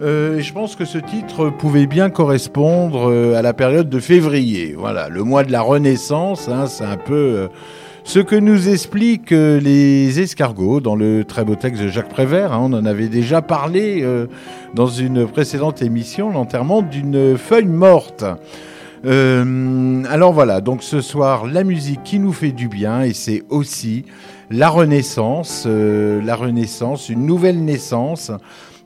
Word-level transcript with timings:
Euh, 0.00 0.38
et 0.38 0.42
je 0.42 0.52
pense 0.52 0.74
que 0.74 0.84
ce 0.84 0.98
titre 0.98 1.50
pouvait 1.50 1.86
bien 1.86 2.10
correspondre 2.10 3.12
à 3.36 3.42
la 3.42 3.52
période 3.52 3.88
de 3.88 4.00
février. 4.00 4.74
Voilà, 4.76 5.08
le 5.08 5.22
mois 5.22 5.44
de 5.44 5.52
la 5.52 5.62
Renaissance, 5.62 6.48
hein, 6.48 6.66
c'est 6.66 6.84
un 6.84 6.96
peu 6.96 7.48
ce 8.04 8.18
que 8.18 8.36
nous 8.36 8.68
expliquent 8.68 9.30
les 9.30 10.20
escargots 10.20 10.80
dans 10.80 10.96
le 10.96 11.24
très 11.24 11.44
beau 11.44 11.54
texte 11.54 11.82
de 11.82 11.88
Jacques 11.88 12.08
Prévert. 12.08 12.52
hein. 12.52 12.60
on 12.62 12.72
en 12.72 12.84
avait 12.84 13.08
déjà 13.08 13.42
parlé 13.42 14.00
euh, 14.02 14.26
dans 14.74 14.88
une 14.88 15.26
précédente 15.26 15.82
émission, 15.82 16.30
l'enterrement 16.30 16.82
d'une 16.82 17.38
feuille 17.38 17.66
morte. 17.66 18.24
Euh, 19.04 20.02
alors 20.08 20.32
voilà, 20.32 20.60
donc 20.60 20.82
ce 20.82 21.00
soir, 21.00 21.46
la 21.46 21.64
musique 21.64 22.02
qui 22.04 22.18
nous 22.18 22.32
fait 22.32 22.52
du 22.52 22.68
bien 22.68 23.02
et 23.02 23.12
c'est 23.12 23.42
aussi 23.48 24.04
la 24.50 24.68
Renaissance, 24.68 25.64
euh, 25.66 26.20
la 26.22 26.36
Renaissance, 26.36 27.08
une 27.08 27.24
nouvelle 27.24 27.64
naissance 27.64 28.30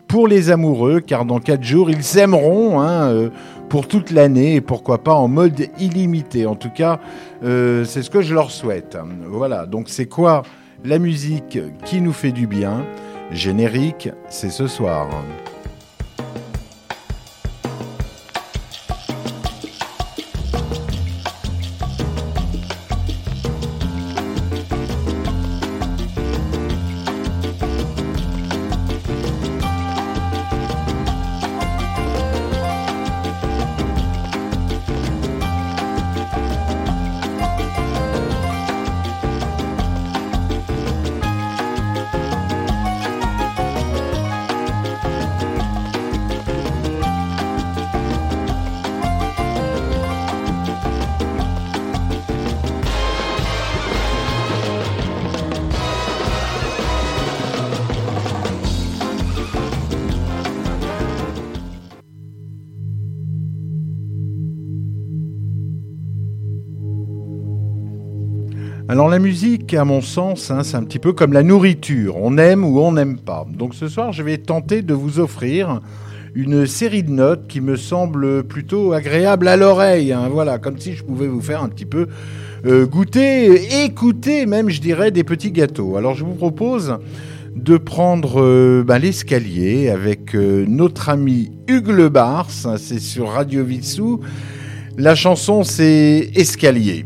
pour 0.07 0.29
les 0.29 0.51
amoureux, 0.51 1.01
car 1.01 1.25
dans 1.25 1.41
quatre 1.41 1.65
jours, 1.65 1.91
ils 1.91 2.05
s'aimeront 2.05 2.81
hein, 2.81 3.31
pour 3.69 3.89
toute 3.89 4.11
l'année 4.11 4.55
et 4.55 4.61
pourquoi 4.61 5.03
pas 5.03 5.15
en 5.15 5.29
mode 5.29 5.69
illimité. 5.79 6.47
En 6.47 6.55
tout 6.55 6.71
cas, 6.71 7.01
euh, 7.43 7.85
c'est 7.85 8.03
ce 8.03 8.11
que 8.11 8.23
je 8.23 8.35
leur 8.35 8.51
souhaite. 8.51 8.97
Voilà, 9.27 9.67
donc 9.67 9.89
c'est 9.89 10.07
quoi 10.07 10.43
la 10.85 10.99
musique 10.99 11.59
qui 11.85 12.01
nous 12.01 12.13
fait 12.13 12.33
du 12.33 12.47
bien? 12.47 12.85
Générique, 13.33 14.09
c'est 14.29 14.51
ce 14.51 14.69
soir. 14.69 15.09
Alors 68.97 69.11
la 69.11 69.19
musique, 69.19 69.75
à 69.75 69.85
mon 69.85 70.01
sens, 70.01 70.51
hein, 70.51 70.63
c'est 70.63 70.79
un 70.79 70.83
petit 70.83 70.99
peu 70.99 71.13
comme 71.13 71.35
la 71.35 71.43
nourriture. 71.43 72.17
On 72.17 72.39
aime 72.39 72.65
ou 72.65 72.81
on 72.81 72.93
n'aime 72.93 73.19
pas. 73.19 73.47
Donc 73.47 73.75
ce 73.75 73.89
soir, 73.89 74.15
je 74.15 74.23
vais 74.23 74.39
tenter 74.39 74.81
de 74.81 74.95
vous 74.95 75.21
offrir 75.21 75.83
une 76.35 76.65
série 76.65 77.03
de 77.03 77.11
notes 77.11 77.47
qui 77.47 77.61
me 77.61 77.77
semble 77.77 78.45
plutôt 78.45 78.95
agréable 78.95 79.49
à 79.49 79.59
l'oreille. 79.59 80.15
hein. 80.15 80.31
Voilà, 80.33 80.59
comme 80.59 80.79
si 80.79 80.95
je 80.95 81.05
pouvais 81.05 81.27
vous 81.27 81.43
faire 81.43 81.63
un 81.63 81.69
petit 81.69 81.85
peu 81.85 82.07
euh, 82.65 82.87
goûter, 82.87 83.85
écouter 83.85 84.47
même, 84.47 84.71
je 84.71 84.81
dirais, 84.81 85.11
des 85.11 85.25
petits 85.25 85.53
gâteaux. 85.53 85.99
Alors 85.99 86.15
je 86.15 86.25
vous 86.25 86.33
propose 86.33 86.97
de 87.55 87.77
prendre 87.77 88.41
euh, 88.41 88.83
ben, 88.83 88.99
l'escalier 88.99 89.91
avec 89.91 90.35
euh, 90.35 90.65
notre 90.67 91.11
ami 91.11 91.53
Hugues 91.69 91.89
Le. 91.89 92.11
C'est 92.79 93.01
sur 93.01 93.29
Radio 93.29 93.63
Vitsou. 93.63 94.21
La 94.97 95.15
chanson, 95.15 95.65
c'est 95.65 96.31
Escalier. 96.35 97.05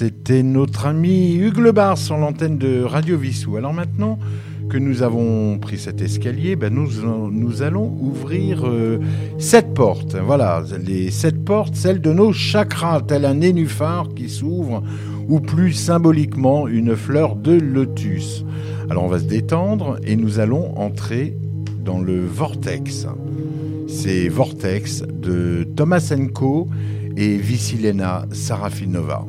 C'était 0.00 0.42
notre 0.42 0.86
ami 0.86 1.34
Hugues 1.34 1.58
Lebar 1.58 1.98
sur 1.98 2.16
l'antenne 2.16 2.56
de 2.56 2.82
Radio 2.82 3.18
Vissou. 3.18 3.58
Alors 3.58 3.74
maintenant 3.74 4.18
que 4.70 4.78
nous 4.78 5.02
avons 5.02 5.58
pris 5.58 5.76
cet 5.76 6.00
escalier, 6.00 6.56
ben 6.56 6.72
nous, 6.72 7.62
allons 7.62 7.94
ouvrir 8.00 8.66
euh, 8.66 8.98
sept 9.38 9.74
portes. 9.74 10.16
Voilà, 10.16 10.64
les 10.86 11.10
sept 11.10 11.44
portes, 11.44 11.74
celles 11.74 12.00
de 12.00 12.14
nos 12.14 12.32
chakras, 12.32 13.02
tel 13.02 13.26
un 13.26 13.34
nénuphar 13.34 14.08
qui 14.16 14.30
s'ouvre, 14.30 14.82
ou 15.28 15.38
plus 15.38 15.74
symboliquement 15.74 16.66
une 16.66 16.96
fleur 16.96 17.36
de 17.36 17.52
lotus. 17.52 18.46
Alors 18.88 19.04
on 19.04 19.08
va 19.08 19.18
se 19.18 19.24
détendre 19.24 19.98
et 20.02 20.16
nous 20.16 20.38
allons 20.38 20.78
entrer 20.78 21.36
dans 21.84 22.00
le 22.00 22.24
vortex. 22.24 23.06
C'est 23.86 24.28
Vortex 24.28 25.02
de 25.02 25.68
Thomas 25.76 26.10
Co 26.32 26.68
et 27.18 27.36
Visilena 27.36 28.24
Sarafinova. 28.32 29.26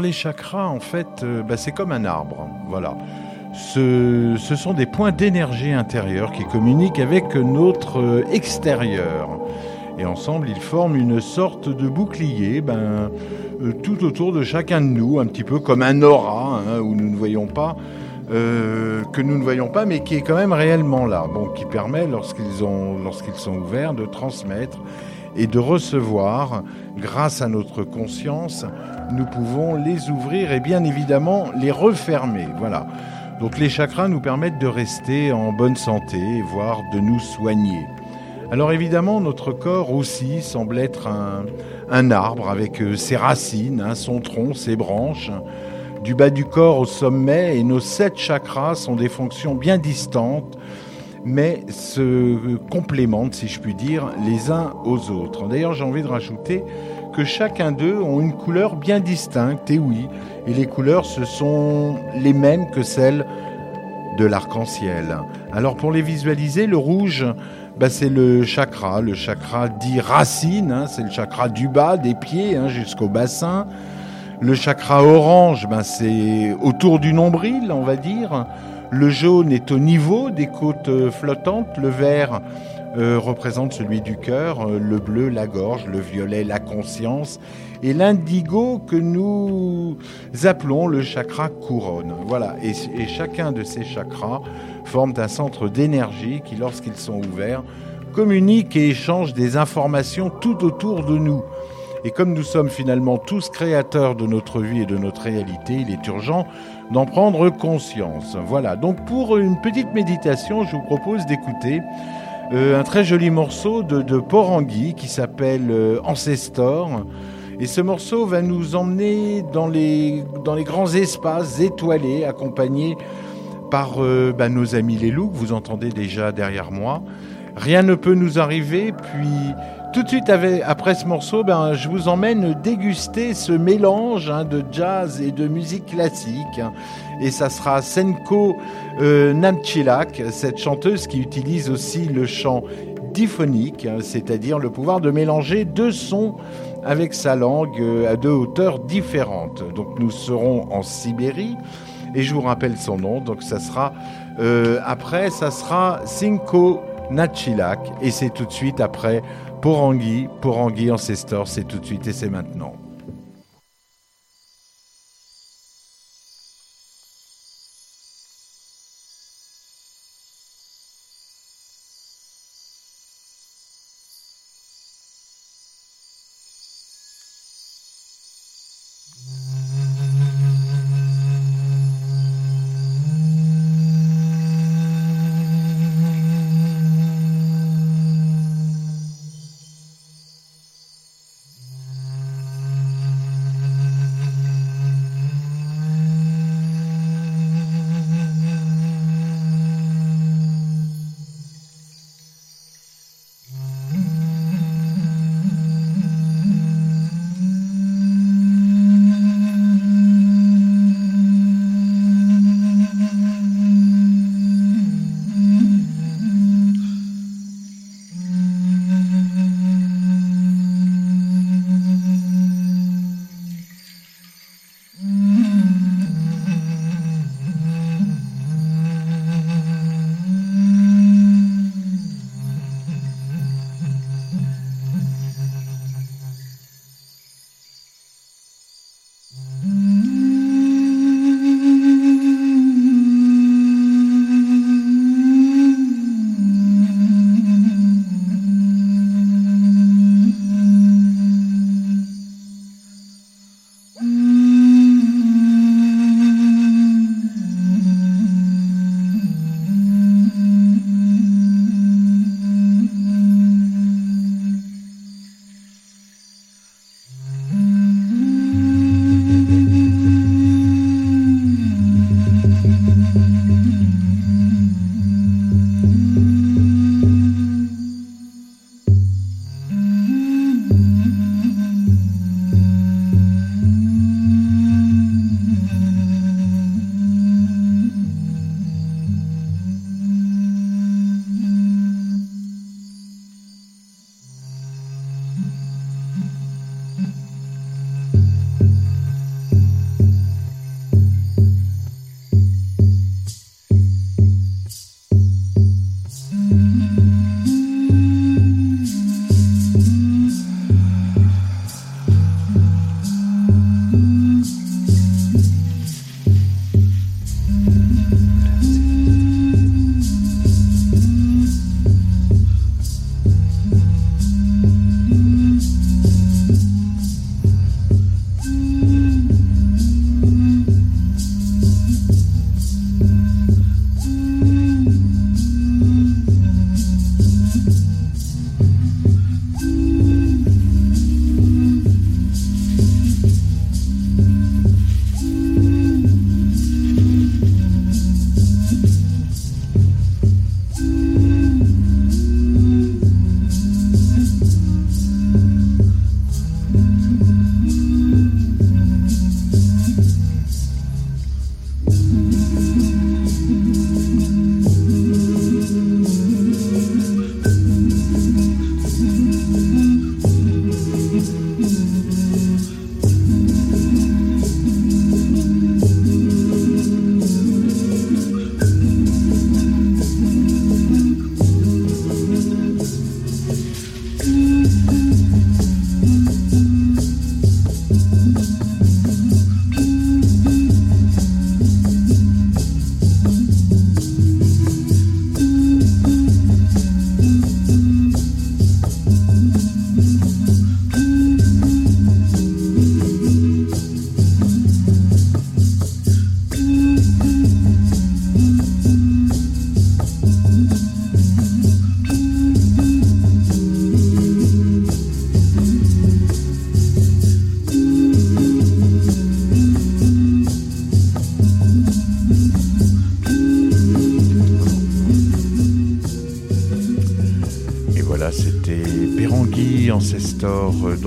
Les 0.00 0.12
chakras, 0.12 0.66
en 0.66 0.80
fait, 0.80 1.22
euh, 1.22 1.42
bah, 1.42 1.56
c'est 1.56 1.72
comme 1.72 1.92
un 1.92 2.04
arbre. 2.04 2.48
Voilà. 2.68 2.96
Ce, 3.52 4.36
ce 4.38 4.56
sont 4.56 4.72
des 4.72 4.86
points 4.86 5.12
d'énergie 5.12 5.72
intérieure 5.72 6.32
qui 6.32 6.44
communiquent 6.44 7.00
avec 7.00 7.34
notre 7.34 8.00
euh, 8.00 8.24
extérieur. 8.32 9.28
Et 9.98 10.06
ensemble, 10.06 10.48
ils 10.48 10.60
forment 10.60 10.96
une 10.96 11.20
sorte 11.20 11.68
de 11.68 11.88
bouclier 11.88 12.62
ben, 12.62 13.10
euh, 13.60 13.72
tout 13.82 14.04
autour 14.04 14.32
de 14.32 14.42
chacun 14.42 14.80
de 14.80 14.86
nous, 14.86 15.18
un 15.18 15.26
petit 15.26 15.44
peu 15.44 15.58
comme 15.58 15.82
un 15.82 16.00
aura, 16.00 16.60
hein, 16.60 16.80
où 16.80 16.94
nous 16.94 17.10
ne 17.10 17.16
voyons 17.16 17.46
pas, 17.46 17.76
que 18.30 19.22
nous 19.22 19.38
ne 19.38 19.42
voyons 19.42 19.66
pas, 19.66 19.86
mais 19.86 20.04
qui 20.04 20.14
est 20.14 20.20
quand 20.20 20.36
même 20.36 20.52
réellement 20.52 21.04
là, 21.04 21.26
bon, 21.34 21.48
qui 21.48 21.64
permet, 21.64 22.06
lorsqu'ils 22.06 22.62
ont, 22.62 22.96
lorsqu'ils 23.02 23.34
sont 23.34 23.56
ouverts, 23.56 23.92
de 23.92 24.06
transmettre 24.06 24.78
et 25.34 25.48
de 25.48 25.58
recevoir, 25.58 26.62
grâce 26.96 27.42
à 27.42 27.48
notre 27.48 27.82
conscience, 27.82 28.64
nous 29.12 29.26
pouvons 29.26 29.74
les 29.76 30.10
ouvrir 30.10 30.52
et 30.52 30.60
bien 30.60 30.84
évidemment 30.84 31.46
les 31.56 31.70
refermer. 31.70 32.48
Voilà. 32.58 32.86
Donc 33.40 33.58
les 33.58 33.68
chakras 33.68 34.08
nous 34.08 34.20
permettent 34.20 34.58
de 34.58 34.66
rester 34.66 35.32
en 35.32 35.52
bonne 35.52 35.76
santé, 35.76 36.42
voire 36.42 36.82
de 36.92 37.00
nous 37.00 37.18
soigner. 37.18 37.86
Alors 38.52 38.72
évidemment, 38.72 39.20
notre 39.20 39.52
corps 39.52 39.92
aussi 39.92 40.42
semble 40.42 40.78
être 40.78 41.08
un, 41.88 42.10
arbre 42.10 42.50
avec 42.50 42.82
euh, 42.82 42.96
ses 42.96 43.16
racines, 43.16 43.80
hein, 43.80 43.94
son 43.94 44.20
tronc, 44.20 44.54
ses 44.54 44.76
branches, 44.76 45.30
du 46.02 46.14
bas 46.14 46.30
du 46.30 46.44
corps 46.44 46.78
au 46.78 46.84
sommet, 46.84 47.56
et 47.56 47.62
nos 47.62 47.80
sept 47.80 48.18
chakras 48.18 48.74
sont 48.74 48.96
des 48.96 49.08
fonctions 49.08 49.54
bien 49.54 49.78
distantes, 49.78 50.58
mais 51.24 51.62
se 51.68 52.56
complémentent, 52.70 53.34
si 53.34 53.46
je 53.46 53.60
puis 53.60 53.74
dire, 53.74 54.10
les 54.26 54.50
uns 54.50 54.72
aux 54.84 55.10
autres. 55.10 55.46
D'ailleurs, 55.46 55.74
j'ai 55.74 55.84
envie 55.84 56.02
de 56.02 56.08
rajouter 56.08 56.64
que 57.20 57.26
chacun 57.26 57.70
d'eux 57.70 58.00
ont 58.00 58.22
une 58.22 58.32
couleur 58.32 58.76
bien 58.76 58.98
distincte, 58.98 59.70
et 59.70 59.78
oui, 59.78 60.08
et 60.46 60.54
les 60.54 60.64
couleurs, 60.64 61.04
ce 61.04 61.26
sont 61.26 61.96
les 62.16 62.32
mêmes 62.32 62.70
que 62.70 62.82
celles 62.82 63.26
de 64.16 64.24
l'arc-en-ciel. 64.24 65.18
Alors 65.52 65.76
pour 65.76 65.92
les 65.92 66.00
visualiser, 66.00 66.66
le 66.66 66.78
rouge 66.78 67.26
bah, 67.78 67.90
c'est 67.90 68.08
le 68.08 68.42
chakra, 68.44 69.02
le 69.02 69.12
chakra 69.12 69.68
dit 69.68 70.00
racine, 70.00 70.72
hein, 70.72 70.86
c'est 70.86 71.02
le 71.02 71.10
chakra 71.10 71.50
du 71.50 71.68
bas, 71.68 71.98
des 71.98 72.14
pieds 72.14 72.56
hein, 72.56 72.68
jusqu'au 72.68 73.08
bassin. 73.08 73.66
Le 74.40 74.54
chakra 74.54 75.04
orange, 75.04 75.68
ben, 75.68 75.82
c'est 75.82 76.56
autour 76.62 77.00
du 77.00 77.12
nombril, 77.12 77.70
on 77.70 77.82
va 77.82 77.96
dire. 77.96 78.46
Le 78.88 79.10
jaune 79.10 79.52
est 79.52 79.70
au 79.72 79.78
niveau 79.78 80.30
des 80.30 80.46
côtes 80.46 81.10
flottantes. 81.10 81.76
Le 81.76 81.88
vert 81.88 82.40
euh, 82.96 83.18
représente 83.18 83.72
celui 83.72 84.00
du 84.00 84.16
cœur. 84.16 84.66
Euh, 84.66 84.78
le 84.78 84.98
bleu, 84.98 85.28
la 85.28 85.46
gorge. 85.46 85.86
Le 85.86 86.00
violet, 86.00 86.44
la 86.44 86.58
conscience. 86.58 87.40
Et 87.82 87.94
l'indigo 87.94 88.78
que 88.78 88.96
nous 88.96 89.96
appelons 90.44 90.86
le 90.86 91.02
chakra 91.02 91.48
couronne. 91.48 92.14
Voilà. 92.26 92.56
et 92.62 93.06
chacun 93.06 93.52
de 93.52 93.64
ces 93.64 93.84
chakras 93.84 94.42
forment 94.84 95.14
un 95.16 95.28
centre 95.28 95.68
d'énergie 95.68 96.42
qui, 96.44 96.56
lorsqu'ils 96.56 96.96
sont 96.96 97.22
ouverts, 97.24 97.62
communiquent 98.12 98.76
et 98.76 98.88
échangent 98.88 99.34
des 99.34 99.56
informations 99.56 100.28
tout 100.28 100.62
autour 100.64 101.04
de 101.04 101.16
nous. 101.16 101.42
Et 102.02 102.10
comme 102.10 102.32
nous 102.32 102.42
sommes 102.42 102.70
finalement 102.70 103.18
tous 103.18 103.50
créateurs 103.50 104.14
de 104.14 104.26
notre 104.26 104.60
vie 104.60 104.82
et 104.82 104.86
de 104.86 104.96
notre 104.96 105.22
réalité, 105.22 105.74
il 105.74 105.90
est 105.92 106.06
urgent 106.06 106.46
d'en 106.90 107.04
prendre 107.04 107.50
conscience. 107.50 108.36
Voilà, 108.46 108.76
donc 108.76 109.04
pour 109.04 109.36
une 109.36 109.60
petite 109.60 109.92
méditation, 109.92 110.64
je 110.64 110.76
vous 110.76 110.82
propose 110.82 111.26
d'écouter 111.26 111.80
un 112.52 112.82
très 112.82 113.04
joli 113.04 113.30
morceau 113.30 113.82
de, 113.82 114.02
de 114.02 114.18
Porangui 114.18 114.94
qui 114.94 115.06
s'appelle 115.06 115.68
euh, 115.70 116.00
Ancestor. 116.04 117.06
Et 117.60 117.66
ce 117.66 117.80
morceau 117.80 118.26
va 118.26 118.42
nous 118.42 118.74
emmener 118.74 119.42
dans 119.52 119.68
les, 119.68 120.24
dans 120.44 120.54
les 120.54 120.64
grands 120.64 120.92
espaces 120.92 121.60
étoilés, 121.60 122.24
accompagnés 122.24 122.96
par 123.70 124.02
euh, 124.02 124.32
bah, 124.36 124.48
nos 124.48 124.74
amis 124.74 124.96
les 124.96 125.10
loups, 125.10 125.28
que 125.28 125.36
vous 125.36 125.52
entendez 125.52 125.90
déjà 125.90 126.32
derrière 126.32 126.72
moi. 126.72 127.02
Rien 127.56 127.82
ne 127.82 127.94
peut 127.94 128.14
nous 128.14 128.38
arriver, 128.38 128.92
puis 128.92 129.28
tout 129.92 130.02
de 130.02 130.08
suite 130.08 130.30
après 130.66 130.94
ce 130.94 131.06
morceau, 131.06 131.42
ben, 131.42 131.74
je 131.74 131.88
vous 131.88 132.08
emmène 132.08 132.54
déguster 132.62 133.34
ce 133.34 133.52
mélange 133.52 134.30
hein, 134.30 134.44
de 134.44 134.64
jazz 134.70 135.20
et 135.20 135.32
de 135.32 135.48
musique 135.48 135.86
classique. 135.86 136.60
Et 137.20 137.30
ça 137.30 137.50
sera 137.50 137.82
Senko 137.82 138.56
euh, 139.00 139.32
Namchilak, 139.32 140.22
cette 140.30 140.58
chanteuse 140.58 141.06
qui 141.06 141.20
utilise 141.20 141.70
aussi 141.70 142.04
le 142.04 142.26
chant 142.26 142.62
diphonique, 143.12 143.86
hein, 143.86 143.98
c'est-à-dire 144.00 144.58
le 144.58 144.70
pouvoir 144.70 145.00
de 145.00 145.10
mélanger 145.10 145.64
deux 145.64 145.92
sons 145.92 146.36
avec 146.84 147.12
sa 147.12 147.34
langue 147.34 147.80
euh, 147.80 148.12
à 148.12 148.16
deux 148.16 148.30
hauteurs 148.30 148.78
différentes. 148.78 149.64
Donc 149.74 149.98
nous 149.98 150.10
serons 150.10 150.72
en 150.72 150.82
Sibérie 150.82 151.56
et 152.14 152.22
je 152.22 152.32
vous 152.32 152.42
rappelle 152.42 152.76
son 152.76 152.96
nom. 152.96 153.20
Donc 153.20 153.42
ça 153.42 153.58
sera 153.58 153.92
euh, 154.38 154.78
après, 154.84 155.30
ça 155.30 155.50
sera 155.50 156.00
Cinco 156.04 156.80
Nachilak 157.10 157.80
et 158.00 158.10
c'est 158.10 158.30
tout 158.30 158.46
de 158.46 158.52
suite 158.52 158.80
après 158.80 159.22
Porangui, 159.62 160.26
Porangui 160.40 160.90
Ancestor, 160.90 161.46
c'est 161.46 161.64
tout 161.64 161.78
de 161.78 161.84
suite 161.84 162.06
et 162.06 162.12
c'est 162.14 162.30
maintenant. 162.30 162.79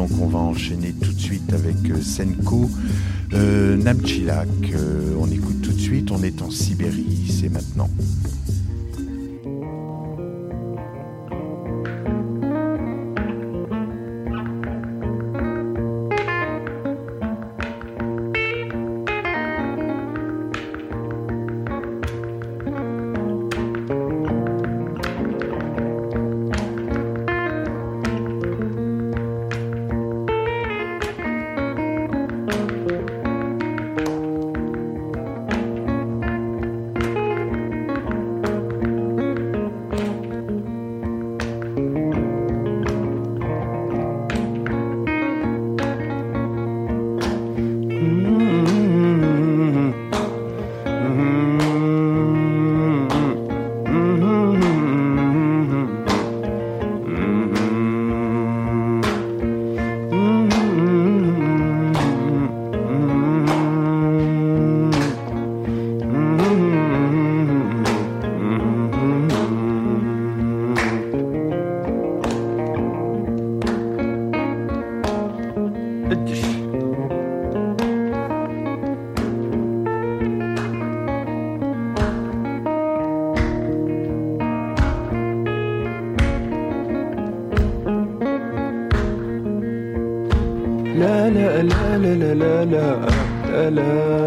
Donc 0.04 0.20
on 0.22 0.28
va 0.28 0.39
enchaîner 0.39 0.94
tout 1.02 1.13
de 1.13 1.20
suite 1.20 1.54
avec 1.54 1.78
Senko 2.02 2.70
Namchilak. 3.32 4.50
ألا 93.50 94.23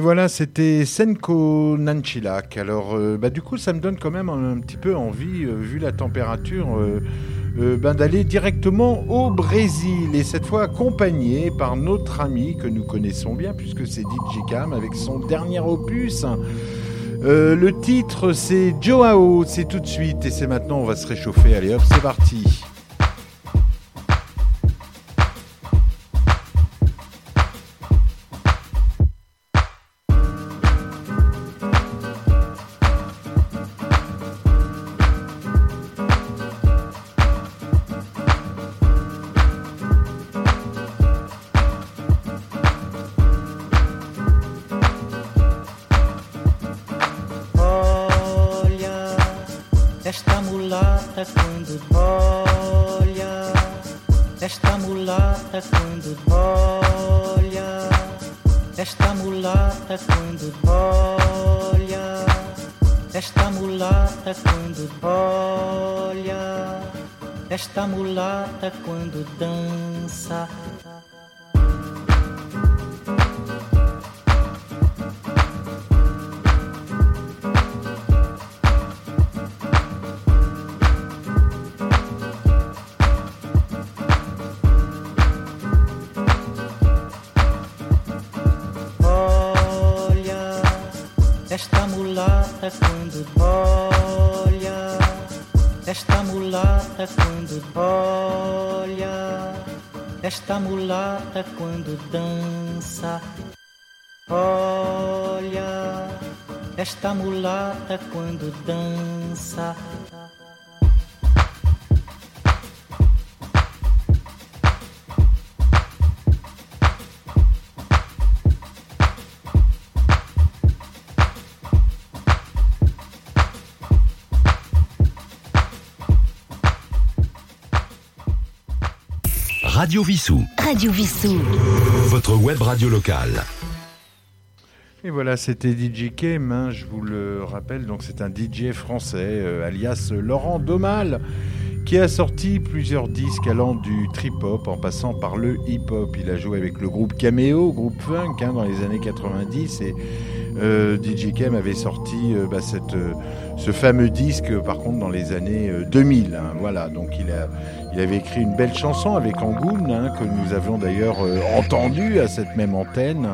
voilà, 0.00 0.28
c'était 0.28 0.84
Senko 0.84 1.76
Nanchilak. 1.78 2.56
Alors, 2.56 2.94
euh, 2.94 3.16
bah, 3.16 3.30
du 3.30 3.42
coup, 3.42 3.56
ça 3.56 3.72
me 3.72 3.80
donne 3.80 3.98
quand 3.98 4.10
même 4.10 4.28
un, 4.28 4.60
petit 4.60 4.76
peu 4.76 4.94
envie, 4.94 5.44
euh, 5.44 5.56
vu 5.56 5.78
la 5.78 5.92
température, 5.92 6.78
euh, 6.78 7.76
ben, 7.76 7.94
d'aller 7.94 8.22
directement 8.22 9.04
au 9.08 9.30
Brésil. 9.30 10.14
Et 10.14 10.24
cette 10.24 10.44
fois 10.44 10.64
accompagné 10.64 11.50
par 11.50 11.76
notre 11.76 12.20
ami 12.20 12.56
que 12.56 12.68
nous 12.68 12.84
connaissons 12.84 13.34
bien, 13.34 13.54
puisque 13.54 13.86
c'est 13.86 14.02
DJ 14.02 14.38
Cam 14.48 14.72
avec 14.72 14.94
son 14.94 15.20
dernier 15.20 15.60
opus. 15.60 16.24
le 17.22 17.70
titre, 17.80 18.34
c'est 18.34 18.74
Joao. 18.80 19.44
C'est 19.46 19.66
tout 19.66 19.80
de 19.80 19.86
suite. 19.86 20.24
Et 20.26 20.30
c'est 20.30 20.46
maintenant, 20.46 20.78
on 20.78 20.84
va 20.84 20.96
se 20.96 21.06
réchauffer. 21.06 21.54
Allez 21.54 21.74
hop, 21.74 21.82
c'est 21.90 22.02
parti. 22.02 22.57
Mulata 67.86 68.72
quando 68.84 69.24
dança 69.38 70.48
esta 100.58 100.68
mulata 100.70 101.44
quando 101.56 101.96
dança. 102.10 103.22
Olha, 104.28 106.08
esta 106.76 107.14
mulata 107.14 107.98
quando 108.12 108.50
dança. 108.66 109.76
Radio 129.88 130.02
Vissou. 130.02 130.44
Radio 130.58 130.92
Vissou. 130.92 131.38
Votre 132.08 132.36
web 132.36 132.60
radio 132.60 132.90
locale. 132.90 133.42
Et 135.02 135.08
voilà, 135.08 135.38
c'était 135.38 135.72
DJ 135.72 136.14
Kem, 136.14 136.52
hein, 136.52 136.70
je 136.70 136.84
vous 136.84 137.00
le 137.00 137.42
rappelle, 137.42 137.86
donc 137.86 138.02
c'est 138.02 138.20
un 138.20 138.28
DJ 138.28 138.72
français, 138.72 139.16
euh, 139.16 139.66
alias 139.66 140.12
Laurent 140.12 140.58
Domal, 140.58 141.22
qui 141.86 141.96
a 141.96 142.06
sorti 142.06 142.60
plusieurs 142.60 143.08
disques 143.08 143.46
allant 143.46 143.76
du 143.76 144.08
trip-hop 144.12 144.68
en 144.68 144.76
passant 144.76 145.14
par 145.14 145.38
le 145.38 145.56
hip-hop. 145.66 146.14
Il 146.20 146.28
a 146.28 146.36
joué 146.36 146.58
avec 146.58 146.82
le 146.82 146.90
groupe 146.90 147.14
Cameo, 147.14 147.72
groupe 147.72 147.98
funk, 148.02 148.36
hein, 148.42 148.52
dans 148.52 148.64
les 148.64 148.82
années 148.84 149.00
90, 149.00 149.80
et 149.80 149.94
DJ 150.56 151.32
Kem 151.32 151.54
avait 151.54 151.74
sorti 151.74 152.34
euh, 152.34 152.46
bah, 152.50 152.60
cette, 152.60 152.96
ce 153.56 153.70
fameux 153.70 154.10
disque, 154.10 154.52
par 154.60 154.78
contre, 154.78 154.98
dans 154.98 155.10
les 155.10 155.32
années 155.32 155.70
2000. 155.90 156.34
Hein, 156.34 156.54
voilà, 156.58 156.88
donc 156.88 157.10
il 157.18 157.30
a 157.30 157.48
il 157.98 158.00
avait 158.00 158.18
écrit 158.18 158.42
une 158.42 158.54
belle 158.54 158.74
chanson 158.74 159.16
avec 159.16 159.40
Angoun, 159.42 159.90
hein, 159.90 160.12
que 160.18 160.24
nous 160.24 160.54
avions 160.54 160.78
d'ailleurs 160.78 161.16
euh, 161.20 161.40
entendue 161.56 162.20
à 162.20 162.28
cette 162.28 162.54
même 162.54 162.74
antenne. 162.74 163.28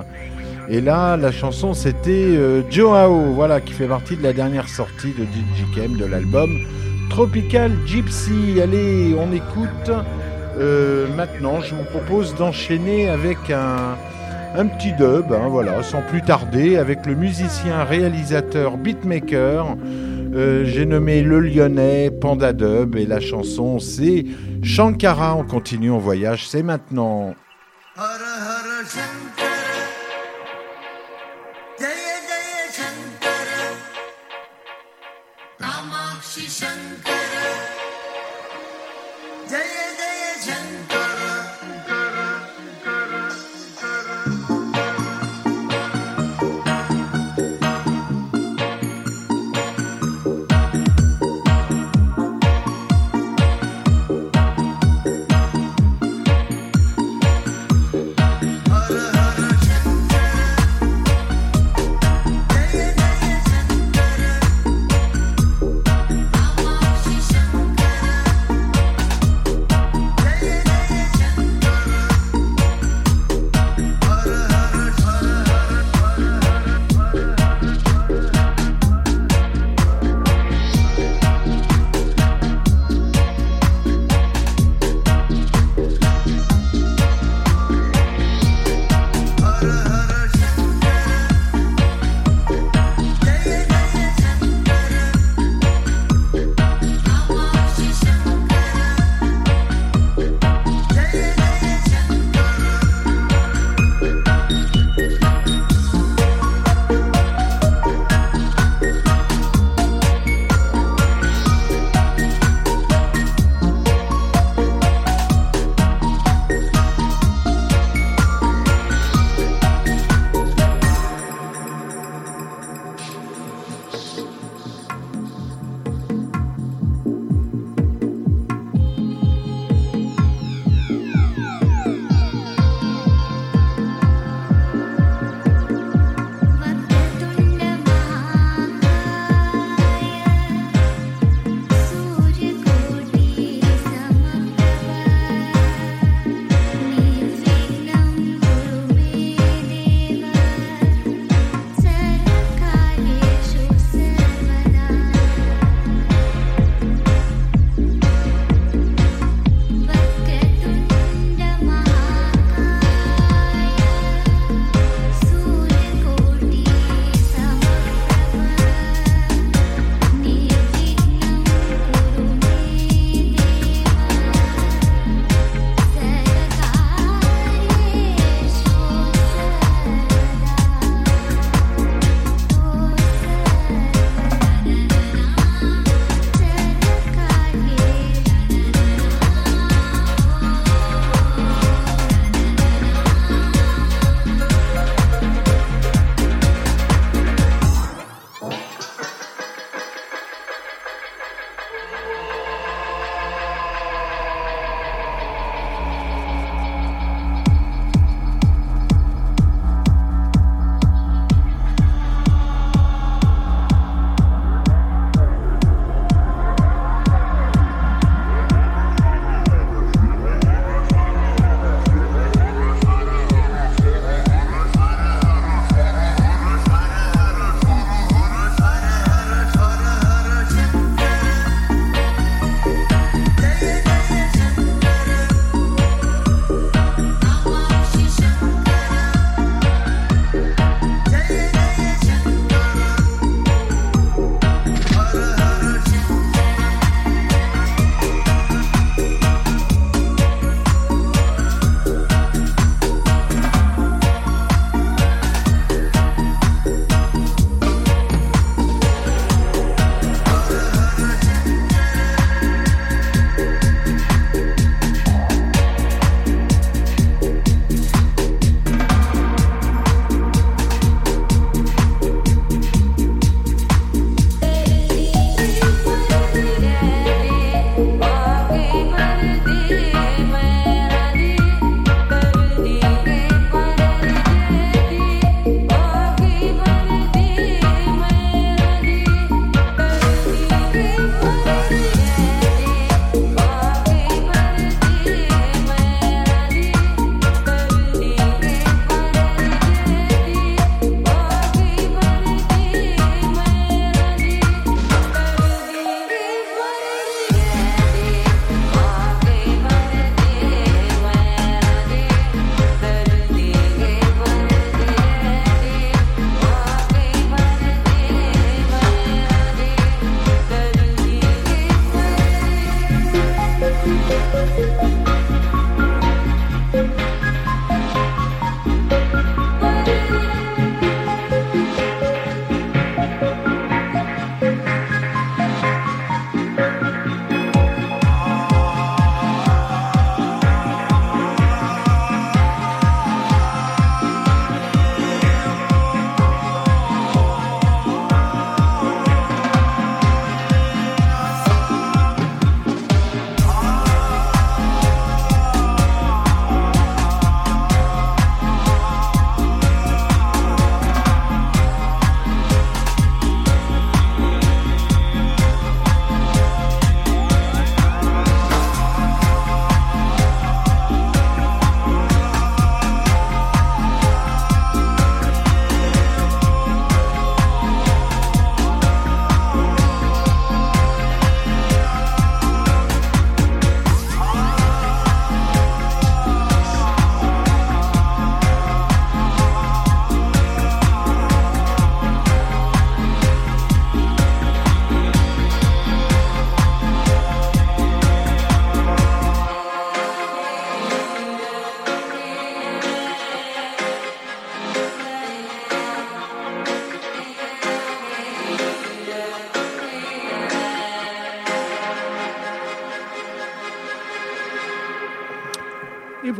Et 0.68 0.80
là, 0.80 1.16
la 1.16 1.32
chanson, 1.32 1.74
c'était 1.74 2.10
euh, 2.12 2.62
Joao, 2.70 3.34
voilà, 3.34 3.60
qui 3.60 3.72
fait 3.72 3.88
partie 3.88 4.16
de 4.16 4.22
la 4.22 4.32
dernière 4.32 4.68
sortie 4.68 5.12
de 5.12 5.24
DJ 5.24 5.98
de 5.98 6.04
l'album 6.04 6.60
Tropical 7.10 7.72
Gypsy. 7.84 8.60
Allez, 8.62 9.14
on 9.18 9.32
écoute. 9.32 9.90
Euh, 10.58 11.08
maintenant, 11.16 11.60
je 11.60 11.74
vous 11.74 11.84
propose 11.84 12.34
d'enchaîner 12.36 13.08
avec 13.08 13.50
un, 13.50 13.96
un 14.54 14.66
petit 14.66 14.92
dub, 14.92 15.32
hein, 15.32 15.48
voilà, 15.48 15.82
sans 15.82 16.02
plus 16.02 16.22
tarder, 16.22 16.76
avec 16.76 17.06
le 17.06 17.14
musicien, 17.14 17.84
réalisateur, 17.84 18.76
beatmaker. 18.76 19.76
Euh, 20.34 20.64
j'ai 20.64 20.86
nommé 20.86 21.22
Le 21.22 21.40
Lyonnais, 21.40 22.10
Panda 22.10 22.52
Dub, 22.52 22.96
et 22.96 23.06
la 23.06 23.20
chanson 23.20 23.78
c'est 23.78 24.24
Shankara. 24.62 25.36
On 25.36 25.44
continue, 25.44 25.90
on 25.90 25.98
voyage, 25.98 26.48
c'est 26.48 26.62
maintenant. 26.62 27.34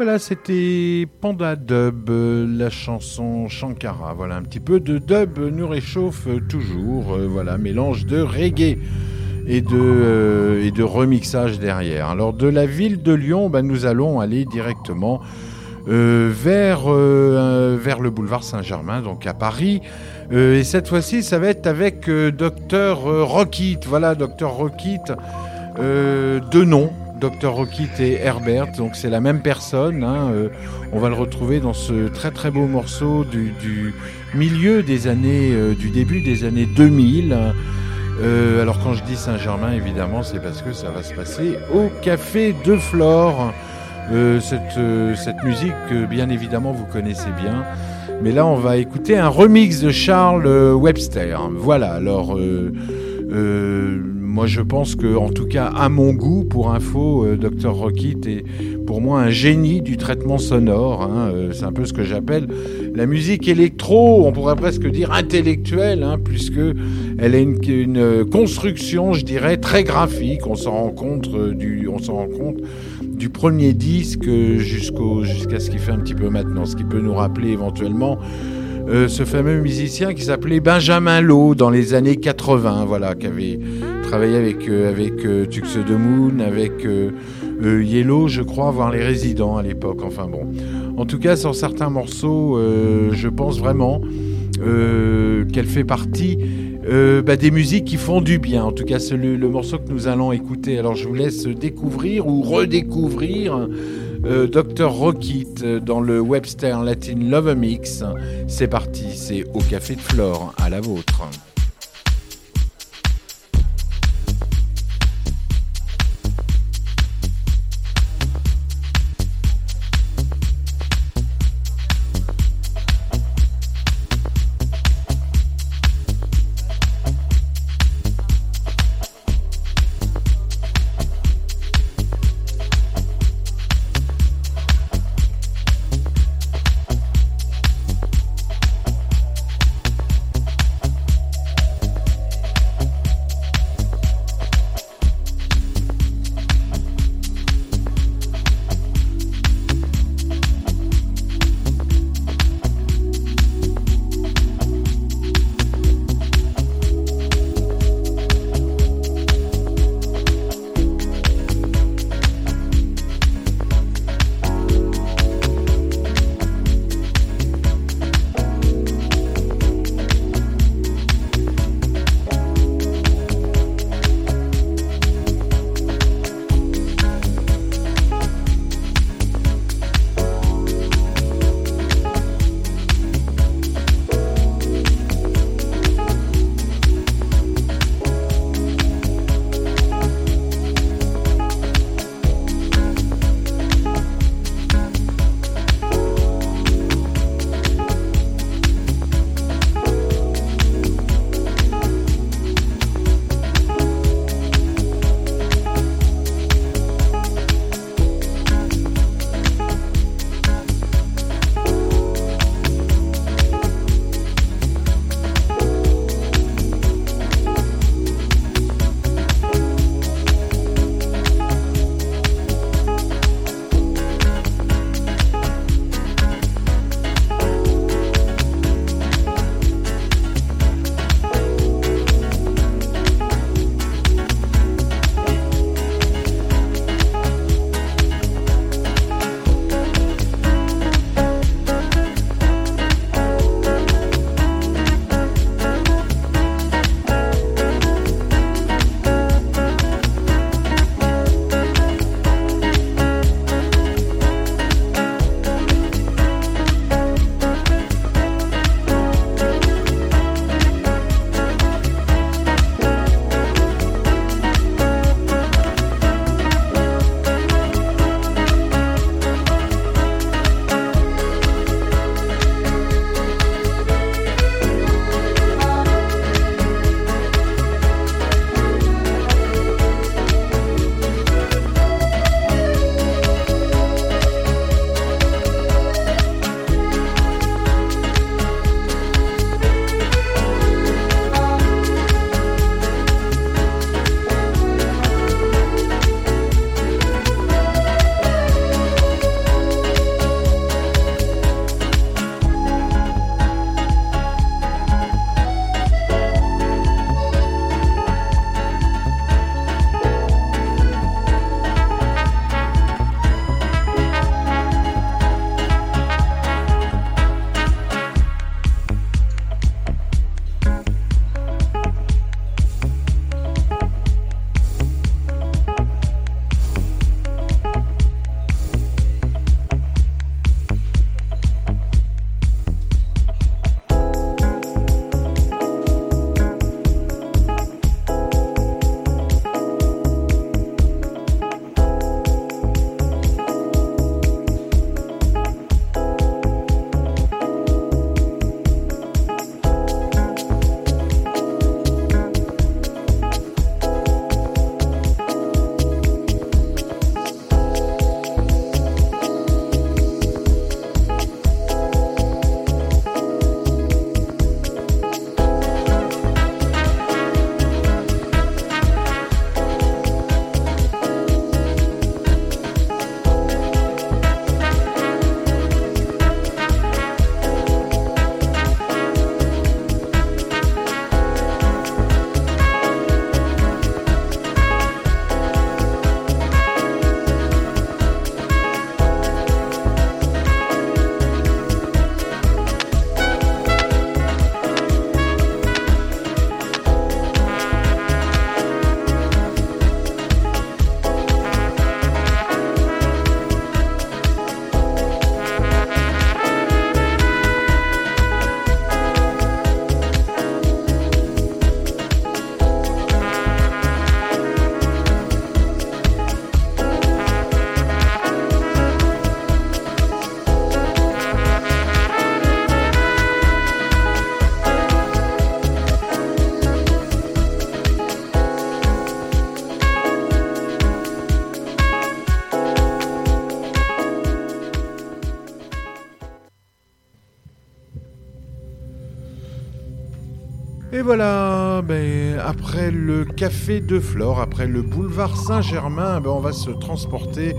Voilà, 0.05 0.19
c'était 0.19 1.09
Panda 1.23 1.57
Dub, 1.57 2.11
euh, 2.11 2.47
la 2.47 2.69
chanson 2.69 3.49
Shankara. 3.49 4.13
Voilà, 4.13 4.37
un 4.37 4.43
petit 4.43 4.61
peu 4.61 4.79
de 4.79 4.99
dub 4.99 5.39
nous 5.39 5.67
réchauffe 5.67 6.29
toujours. 6.47 7.15
Euh, 7.15 7.27
voilà, 7.27 7.57
mélange 7.57 8.05
de 8.05 8.21
reggae 8.21 8.77
et 9.47 9.63
de, 9.63 9.69
euh, 9.73 10.63
et 10.63 10.73
de 10.73 10.83
remixage 10.83 11.59
derrière. 11.59 12.09
Alors, 12.09 12.35
de 12.35 12.47
la 12.47 12.67
ville 12.67 13.03
de 13.03 13.15
Lyon, 13.15 13.49
bah, 13.49 13.63
nous 13.63 13.87
allons 13.87 14.21
aller 14.21 14.45
directement 14.45 15.23
vers, 15.87 16.85
vers 16.85 18.01
le 18.01 18.11
boulevard 18.11 18.45
Saint-Germain, 18.45 19.01
donc 19.01 19.27
à 19.27 19.33
Paris. 19.33 19.81
et 20.31 20.65
cette 20.65 20.89
fois-ci, 20.89 21.23
ça 21.23 21.39
va 21.39 21.49
être 21.49 21.67
avec 21.67 22.11
Docteur 22.11 23.01
Rockit. 23.27 23.81
Voilà, 23.87 24.15
Docteur 24.15 24.53
Rockit, 24.53 25.01
deux 25.79 26.65
noms. 26.65 26.91
Dr. 27.31 27.55
Rockit 27.55 27.89
et 28.01 28.21
Herbert, 28.23 28.73
donc 28.77 28.97
c'est 28.97 29.09
la 29.09 29.23
même 29.23 29.41
personne. 29.41 30.05
Hein, 30.05 30.31
euh, 30.31 30.49
on 30.93 30.99
va 30.99 31.09
le 31.09 31.15
retrouver 31.15 31.59
dans 31.59 31.73
ce 31.73 32.09
très 32.09 32.31
très 32.31 32.51
beau 32.51 32.67
morceau 32.67 33.25
du, 33.25 33.95
milieu 34.35 34.83
des 34.83 35.07
années, 35.07 35.53
euh, 35.53 35.75
du 35.75 35.89
début 35.89 36.21
des 36.21 36.45
années 36.45 36.67
2000. 36.67 37.35
Euh, 38.21 38.61
alors 38.61 38.79
quand 38.81 38.93
je 38.93 39.03
dis 39.05 39.17
Saint-Germain, 39.17 39.73
évidemment, 39.73 40.23
c'est 40.23 40.39
parce 40.39 40.61
que 40.61 40.75
ça 40.75 40.91
va 40.91 41.03
se 41.03 41.15
passer 41.15 41.57
au 41.73 41.89
Café 42.03 42.55
de 42.65 42.77
Flore. 42.77 43.55
cette, 44.41 44.79
cette 45.17 45.43
musique, 45.45 46.09
bien 46.11 46.29
évidemment, 46.29 46.73
vous 46.73 46.85
connaissez 46.85 47.31
bien. 47.41 47.65
Mais 48.23 48.33
là, 48.33 48.45
on 48.45 48.57
va 48.57 48.77
écouter 48.77 49.17
un 49.17 49.29
remix 49.29 49.81
de 49.81 49.91
Charles 49.91 50.47
Webster. 50.75 51.41
Voilà, 51.57 51.95
alors 51.95 52.37
moi, 54.35 54.49
je 54.49 54.63
pense 54.63 54.97
que, 54.97 55.17
en 55.17 55.31
tout 55.31 55.47
cas, 55.47 55.67
à 55.67 55.89
mon 55.89 56.13
goût, 56.13 56.43
pour 56.43 56.73
info, 56.73 57.25
euh, 57.25 57.37
Dr. 57.37 57.71
Rockit 57.71 58.19
est 58.27 58.45
pour 58.85 59.01
moi 59.01 59.21
un 59.21 59.31
génie 59.31 59.81
du 59.81 59.97
traitement 59.97 60.39
sonore. 60.39 61.03
Hein, 61.03 61.31
euh, 61.33 61.53
c'est 61.53 61.63
un 61.63 61.71
peu 61.71 61.85
ce 61.85 61.93
que 61.93 62.03
j'appelle 62.03 62.49
la 62.97 63.07
musique 63.07 63.47
électro, 63.47 64.27
on 64.27 64.33
pourrait 64.33 64.57
presque 64.57 64.89
dire 64.89 65.13
intellectuelle, 65.13 66.03
hein, 66.03 66.19
puisque 66.23 66.59
elle 67.19 67.35
a 67.37 67.39
une, 67.39 68.25
construction, 68.25 69.13
je 69.13 69.25
dirais, 69.25 69.57
très 69.57 69.85
graphique. 69.85 70.49
On 70.49 70.57
s'en 70.57 70.73
rend 70.73 70.91
compte 70.91 71.29
euh, 71.33 71.55
du, 71.55 71.87
rend 71.87 72.27
compte 72.27 72.57
du 73.05 73.29
premier 73.29 73.73
disque 73.73 74.29
jusqu'à 74.59 75.61
ce 75.61 75.71
qu'il 75.71 75.79
fait 75.79 75.93
un 75.93 75.99
petit 75.99 76.15
peu 76.15 76.29
maintenant, 76.29 76.67
ce 76.67 76.75
qui 76.75 76.83
peut 76.83 77.01
nous 77.01 77.15
rappeler 77.15 77.51
éventuellement 77.51 78.19
euh, 78.87 79.09
ce 79.09 79.25
fameux 79.25 79.61
musicien 79.61 80.13
qui 80.13 80.23
s'appelait 80.23 80.61
Benjamin 80.61 81.23
Lowe 81.23 81.55
dans 81.55 81.71
les 81.71 81.95
années 81.95 82.17
80, 82.17 82.85
voilà, 82.85 83.15
qui 83.15 83.27
avait 83.27 83.59
travaillé 84.03 84.37
avec, 84.37 84.69
euh, 84.69 84.91
avec 84.91 85.25
euh, 85.25 85.47
Tux 85.47 85.63
de 85.89 85.95
Moon, 85.95 86.39
avec 86.41 86.87
Yellow, 87.63 88.29
je 88.29 88.43
crois, 88.43 88.71
voir 88.71 88.93
les 88.93 89.03
résidents 89.03 89.57
à 89.57 89.63
l'époque. 89.63 90.03
Enfin 90.05 90.27
bon. 90.27 90.47
En 90.99 91.07
tout 91.07 91.19
cas, 91.19 91.35
sur 91.35 91.55
certains 91.55 91.89
morceaux, 91.89 92.59
je 93.11 93.29
pense 93.29 93.59
vraiment 93.59 94.03
qu'elle 94.59 95.67
fait 95.67 95.85
partie 95.85 96.39
bah, 97.25 97.37
des 97.37 97.51
musiques 97.51 97.87
qui 97.87 97.97
font 97.97 98.21
du 98.21 98.39
bien. 98.39 98.65
En 98.65 98.73
tout 98.73 98.85
cas, 98.85 98.99
c'est 98.99 99.17
le, 99.17 99.49
morceau 99.49 99.79
que 99.79 99.91
nous 99.91 100.09
allons 100.09 100.31
écouter. 100.33 100.79
Alors, 100.79 100.95
je 100.95 101.09
vous 101.09 101.15
laisse 101.15 101.47
découvrir 101.47 102.27
ou 102.27 102.43
redécouvrir 102.43 103.67
euh, 104.27 104.47
Dr. 104.47 104.91
Rockit 104.91 105.47
euh, 105.63 105.81
dans 105.81 106.01
le 106.01 106.21
Webster 106.21 106.83
Latin 106.83 107.17
Love 107.19 107.55
Mix. 107.55 108.03
C'est 108.49 108.69
parti, 108.69 109.17
c'est 109.17 109.45
au 109.55 109.61
Café 109.61 109.95
de 109.97 110.01
Flore, 110.01 110.55
à 110.59 110.71
la 110.71 110.81
vôtre. 110.81 111.23
Voilà, 441.05 441.83
ben, 441.87 442.39
après 442.43 442.91
le 442.91 443.27
café 443.27 443.81
de 443.81 444.01
Flore, 444.01 444.41
après 444.41 444.67
le 444.67 444.81
boulevard 444.81 445.37
Saint-Germain, 445.37 446.19
ben, 446.23 446.31
on 446.31 446.41
va 446.41 446.53
se 446.53 446.71
transporter, 446.71 447.55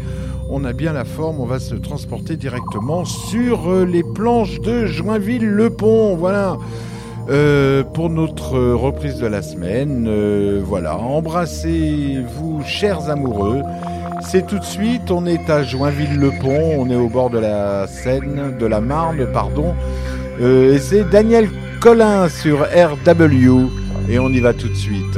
on 0.50 0.66
a 0.66 0.74
bien 0.74 0.93
la 0.93 1.06
forme, 1.06 1.39
on 1.39 1.46
va 1.46 1.60
se 1.60 1.76
transporter 1.76 2.38
directement 2.38 3.06
sur 3.06 3.70
euh, 3.70 3.86
les 3.86 4.02
planches 4.02 4.60
de 4.62 4.88
Joinville-le-Pont. 4.88 6.16
Voilà. 6.16 6.58
Euh, 7.30 7.84
pour 7.84 8.10
notre 8.10 8.58
reprise 8.74 9.20
de 9.20 9.28
la 9.28 9.43
semaine, 9.43 10.08
euh, 10.08 10.62
voilà, 10.66 10.98
embrassez-vous, 10.98 12.64
chers 12.66 13.12
amoureux. 13.12 13.62
C'est 14.22 14.48
tout 14.48 14.58
de 14.58 14.66
suite, 14.66 15.12
on 15.12 15.28
est 15.28 15.52
à 15.52 15.64
Joinville-le-Pont, 15.64 16.80
on 16.80 16.89
est 16.89 16.96
au 16.96 17.10
bord 17.10 17.30
de 17.30 17.39
la 17.39 17.86
Seine, 17.86 18.58
de 18.60 18.66
la 18.66 18.82
Marne, 18.82 19.28
pardon. 19.32 19.76
et 20.39 20.80
c'est 20.80 21.08
Daniel 21.10 21.48
Colin 21.80 22.30
sur 22.30 22.62
RW 22.62 23.70
et 24.10 24.20
on 24.20 24.30
y 24.30 24.40
va 24.40 24.54
tout 24.54 24.68
de 24.68 24.76
suite. 24.76 25.18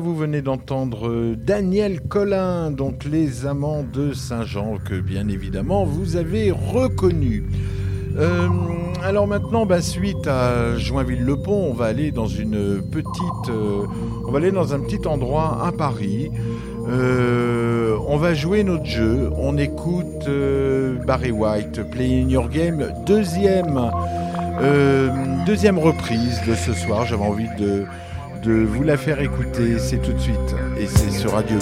Vous 0.00 0.14
venez 0.14 0.42
d'entendre 0.42 1.08
euh, 1.08 1.36
Daniel 1.36 2.00
Collin, 2.00 2.70
donc 2.70 3.04
les 3.04 3.46
amants 3.46 3.82
de 3.82 4.12
Saint-Jean, 4.12 4.78
que 4.84 5.00
bien 5.00 5.28
évidemment 5.28 5.84
vous 5.84 6.16
avez 6.16 6.50
reconnu. 6.50 7.44
Euh, 8.16 8.48
alors 9.02 9.26
maintenant, 9.26 9.66
bah, 9.66 9.80
suite 9.80 10.26
à 10.26 10.76
Joinville-le-Pont, 10.76 11.68
on 11.70 11.74
va 11.74 11.86
aller 11.86 12.10
dans 12.10 12.26
une 12.26 12.80
petite, 12.90 13.50
euh, 13.50 13.84
on 14.26 14.30
va 14.30 14.38
aller 14.38 14.50
dans 14.50 14.72
un 14.72 14.80
petit 14.80 15.06
endroit 15.06 15.66
à 15.66 15.72
Paris. 15.72 16.30
on 16.88 18.16
va 18.16 18.34
jouer 18.34 18.64
notre 18.64 18.86
jeu. 18.86 19.30
On 19.36 19.56
écoute 19.56 20.28
Barry 21.06 21.32
White, 21.32 21.90
Playing 21.90 22.30
Your 22.30 22.48
Game, 22.48 22.86
deuxième, 23.06 23.90
deuxième 25.46 25.78
reprise 25.78 26.40
de 26.46 26.54
ce 26.54 26.72
soir. 26.72 27.06
J'avais 27.06 27.24
envie 27.24 27.48
de 27.58 27.84
de 28.42 28.52
vous 28.52 28.82
la 28.82 28.96
faire 28.96 29.20
écouter, 29.20 29.78
c'est 29.78 30.02
tout 30.02 30.12
de 30.12 30.18
suite, 30.18 30.36
et 30.76 30.86
c'est 30.86 31.10
sur 31.10 31.32
Radio 31.32 31.58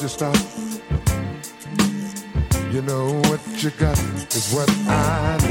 You 0.00 0.08
stop. 0.08 0.34
You 2.72 2.80
know 2.80 3.20
what 3.28 3.40
you 3.62 3.70
got 3.72 3.98
is 4.34 4.50
what 4.54 4.70
I 4.88 5.36
need. 5.42 5.49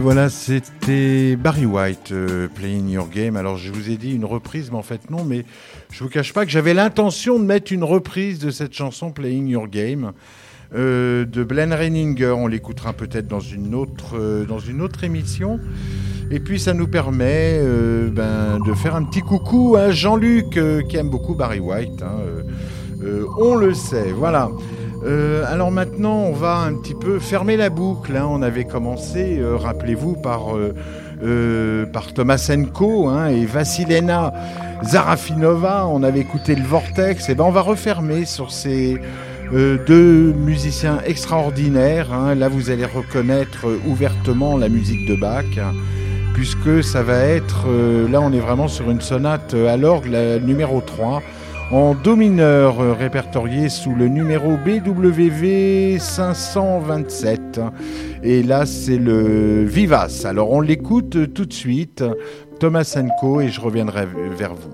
Et 0.00 0.02
voilà, 0.02 0.30
c'était 0.30 1.36
Barry 1.36 1.66
White, 1.66 2.12
euh, 2.12 2.48
Playing 2.54 2.88
Your 2.88 3.10
Game. 3.10 3.36
Alors, 3.36 3.58
je 3.58 3.70
vous 3.70 3.90
ai 3.90 3.98
dit 3.98 4.14
une 4.14 4.24
reprise, 4.24 4.70
mais 4.70 4.78
en 4.78 4.82
fait, 4.82 5.10
non. 5.10 5.24
Mais 5.24 5.44
je 5.92 6.02
vous 6.02 6.08
cache 6.08 6.32
pas 6.32 6.46
que 6.46 6.50
j'avais 6.50 6.72
l'intention 6.72 7.38
de 7.38 7.44
mettre 7.44 7.70
une 7.70 7.84
reprise 7.84 8.38
de 8.38 8.50
cette 8.50 8.72
chanson 8.72 9.10
Playing 9.10 9.48
Your 9.48 9.68
Game 9.68 10.12
euh, 10.74 11.26
de 11.26 11.44
Glenn 11.44 11.74
Reininger. 11.74 12.30
On 12.34 12.46
l'écoutera 12.46 12.94
peut-être 12.94 13.28
dans 13.28 13.40
une 13.40 13.74
autre 13.74 14.16
euh, 14.18 14.46
dans 14.46 14.58
une 14.58 14.80
autre 14.80 15.04
émission. 15.04 15.60
Et 16.30 16.40
puis, 16.40 16.58
ça 16.58 16.72
nous 16.72 16.88
permet 16.88 17.60
ben, 18.10 18.58
de 18.66 18.72
faire 18.72 18.96
un 18.96 19.04
petit 19.04 19.20
coucou 19.20 19.76
à 19.76 19.90
Jean-Luc 19.90 20.58
qui 20.88 20.96
aime 20.96 21.10
beaucoup 21.10 21.34
Barry 21.34 21.60
White. 21.60 22.02
hein, 22.02 22.22
on 23.38 23.54
le 23.54 23.74
sait. 23.74 24.12
Voilà. 24.12 24.48
Euh, 25.04 25.44
alors 25.48 25.70
maintenant, 25.70 26.18
on 26.18 26.32
va 26.32 26.56
un 26.58 26.74
petit 26.74 26.94
peu 26.94 27.18
fermer 27.18 27.56
la 27.56 27.70
boucle. 27.70 28.16
hein. 28.16 28.26
On 28.28 28.42
avait 28.42 28.64
commencé, 28.64 29.38
euh, 29.38 29.56
rappelez-vous, 29.56 30.14
par, 30.16 30.48
euh, 31.22 31.86
par 31.86 32.12
Tomasenko 32.12 33.08
hein, 33.08 33.28
et 33.28 33.46
Vassilena 33.46 34.32
Zarafinova. 34.84 35.86
On 35.86 36.02
avait 36.02 36.20
écouté 36.20 36.54
le 36.54 36.64
Vortex. 36.64 37.28
Et 37.28 37.34
ben, 37.34 37.44
on 37.44 37.50
va 37.50 37.62
refermer 37.62 38.24
sur 38.24 38.50
ces 38.50 38.98
deux 39.52 40.32
musiciens 40.32 40.98
extraordinaires. 41.04 42.12
hein. 42.12 42.34
Là, 42.34 42.48
vous 42.48 42.70
allez 42.70 42.84
reconnaître 42.84 43.66
ouvertement 43.86 44.56
la 44.56 44.68
musique 44.68 45.08
de 45.08 45.16
Bach. 45.16 45.44
Puisque 46.34 46.84
ça 46.84 47.02
va 47.02 47.18
être, 47.18 47.66
là 48.10 48.20
on 48.22 48.32
est 48.32 48.38
vraiment 48.38 48.68
sur 48.68 48.88
une 48.90 49.00
sonate 49.00 49.52
à 49.52 49.76
l'orgue, 49.76 50.06
la 50.06 50.38
numéro 50.38 50.80
3, 50.80 51.20
en 51.70 51.94
Do 51.94 52.16
mineur, 52.16 52.80
euh, 52.80 52.92
répertorié 52.92 53.68
sous 53.68 53.94
le 53.94 54.08
numéro 54.08 54.56
BWV 54.56 55.98
527. 55.98 57.60
Et 58.22 58.42
là, 58.42 58.66
c'est 58.66 58.98
le 58.98 59.64
Vivace. 59.64 60.24
Alors, 60.24 60.50
on 60.50 60.60
l'écoute 60.60 61.32
tout 61.32 61.46
de 61.46 61.52
suite, 61.52 62.04
Thomas 62.58 62.84
Senko, 62.84 63.40
et 63.40 63.48
je 63.48 63.60
reviendrai 63.60 64.06
vers 64.36 64.54
vous. 64.54 64.70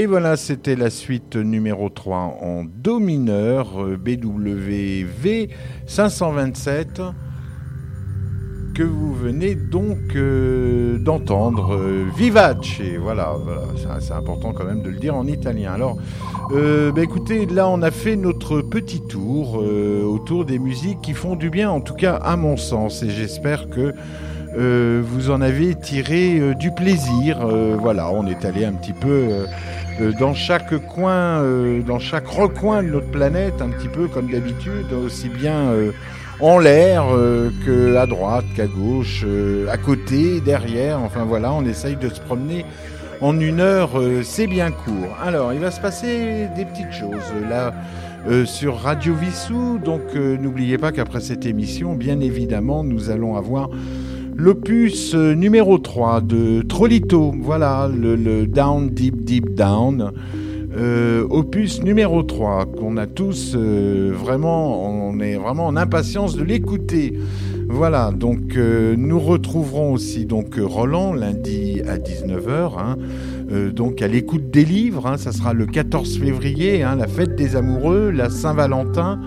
Et 0.00 0.06
voilà, 0.06 0.38
c'était 0.38 0.76
la 0.76 0.88
suite 0.88 1.36
numéro 1.36 1.90
3 1.90 2.38
en 2.40 2.64
Do 2.64 2.98
mineur, 3.00 3.82
euh, 3.82 3.98
BWV 3.98 5.50
527, 5.86 7.02
que 8.74 8.82
vous 8.82 9.12
venez 9.12 9.54
donc 9.54 9.98
euh, 10.16 10.96
d'entendre. 10.96 11.74
euh, 11.74 12.06
Vivace, 12.16 12.80
voilà, 12.98 13.34
voilà 13.44 14.00
c'est- 14.00 14.14
important 14.14 14.54
quand 14.54 14.64
même 14.64 14.80
de 14.82 14.88
le 14.88 14.96
dire 14.96 15.14
en 15.14 15.26
italien. 15.26 15.72
Alors, 15.74 15.98
bah 16.50 17.02
écoutez, 17.02 17.44
là 17.44 17.68
on 17.68 17.82
a 17.82 17.90
fait 17.90 18.16
notre 18.16 18.62
petit 18.62 19.02
tour 19.06 19.56
autour 20.06 20.46
des 20.46 20.58
musiques 20.58 21.02
qui 21.02 21.12
font 21.12 21.36
du 21.36 21.50
bien, 21.50 21.68
en 21.70 21.82
tout 21.82 21.92
cas 21.94 22.14
à 22.14 22.36
mon 22.36 22.56
sens, 22.56 23.02
et 23.02 23.10
j'espère 23.10 23.68
que 23.68 23.92
vous 25.02 25.30
en 25.30 25.40
avez 25.42 25.74
tiré 25.76 26.54
du 26.56 26.72
plaisir. 26.72 27.46
Voilà, 27.78 28.10
on 28.10 28.26
est 28.26 28.44
allé 28.44 28.64
un 28.64 28.72
petit 28.72 28.92
peu 28.94 29.44
euh, 30.00 30.12
dans 30.12 30.34
chaque 30.34 30.76
coin, 30.86 31.42
euh, 31.42 31.82
dans 31.82 31.98
chaque 31.98 32.26
recoin 32.26 32.82
de 32.82 32.88
notre 32.88 33.10
planète, 33.10 33.60
un 33.60 33.68
petit 33.68 33.88
peu 33.88 34.08
comme 34.08 34.30
d'habitude, 34.30 34.92
aussi 34.92 35.28
bien 35.28 35.70
euh, 35.70 35.92
en 36.40 36.58
l'air 36.58 37.04
que 37.66 37.96
à 37.96 38.06
droite, 38.06 38.46
qu'à 38.56 38.66
gauche, 38.66 39.26
à 39.70 39.76
côté, 39.76 40.40
derrière. 40.40 40.98
Enfin 41.00 41.24
voilà, 41.24 41.52
on 41.52 41.66
essaye 41.66 41.96
de 41.96 42.08
se 42.08 42.18
promener 42.18 42.64
en 43.20 43.38
une 43.38 43.60
heure, 43.60 43.90
c'est 44.22 44.46
bien 44.46 44.70
court. 44.70 45.14
Alors, 45.22 45.52
il 45.52 45.60
va 45.60 45.70
se 45.70 45.82
passer 45.82 46.48
des 46.56 46.64
petites 46.64 46.92
choses 46.92 47.30
là 47.50 47.74
sur 48.46 48.78
Radio 48.78 49.12
Vissou. 49.12 49.78
Donc, 49.84 50.14
n'oubliez 50.14 50.78
pas 50.78 50.92
qu'après 50.92 51.20
cette 51.20 51.44
émission, 51.44 51.92
bien 51.92 52.20
évidemment, 52.20 52.84
nous 52.84 53.10
allons 53.10 53.36
avoir 53.36 53.68
l'opus 54.36 55.14
euh, 55.14 55.34
numéro 55.34 55.78
3 55.78 56.20
de 56.20 56.62
Trollito. 56.62 57.34
Voilà, 57.40 57.88
le, 57.92 58.46
Down 58.46 58.90
Deep 58.90 59.24
Deep 59.24 59.54
Down. 59.54 60.12
Euh, 60.76 61.26
opus 61.28 61.82
numéro 61.82 62.22
3 62.22 62.66
qu'on 62.66 62.96
a 62.96 63.06
tous 63.06 63.54
euh, 63.56 64.12
vraiment, 64.14 65.08
on 65.08 65.18
est 65.18 65.34
vraiment 65.34 65.66
en 65.66 65.76
impatience 65.76 66.36
de 66.36 66.44
l'écouter. 66.44 67.18
Voilà, 67.68 68.10
donc 68.10 68.56
nous 68.56 69.20
retrouverons 69.20 69.92
aussi 69.92 70.26
donc 70.26 70.56
Roland 70.60 71.12
lundi 71.12 71.80
à 71.86 71.98
19h, 71.98 72.72
hein, 72.76 72.96
donc 73.70 74.02
à 74.02 74.08
l'écoute 74.08 74.50
des 74.50 74.64
livres, 74.64 75.06
hein, 75.06 75.16
ça 75.16 75.30
sera 75.30 75.52
le 75.52 75.66
14 75.66 76.18
février, 76.18 76.82
hein, 76.82 76.96
la 76.96 77.06
fête 77.06 77.36
des 77.36 77.54
amoureux, 77.54 78.10
la 78.10 78.28
Saint-Valentin. 78.28 79.20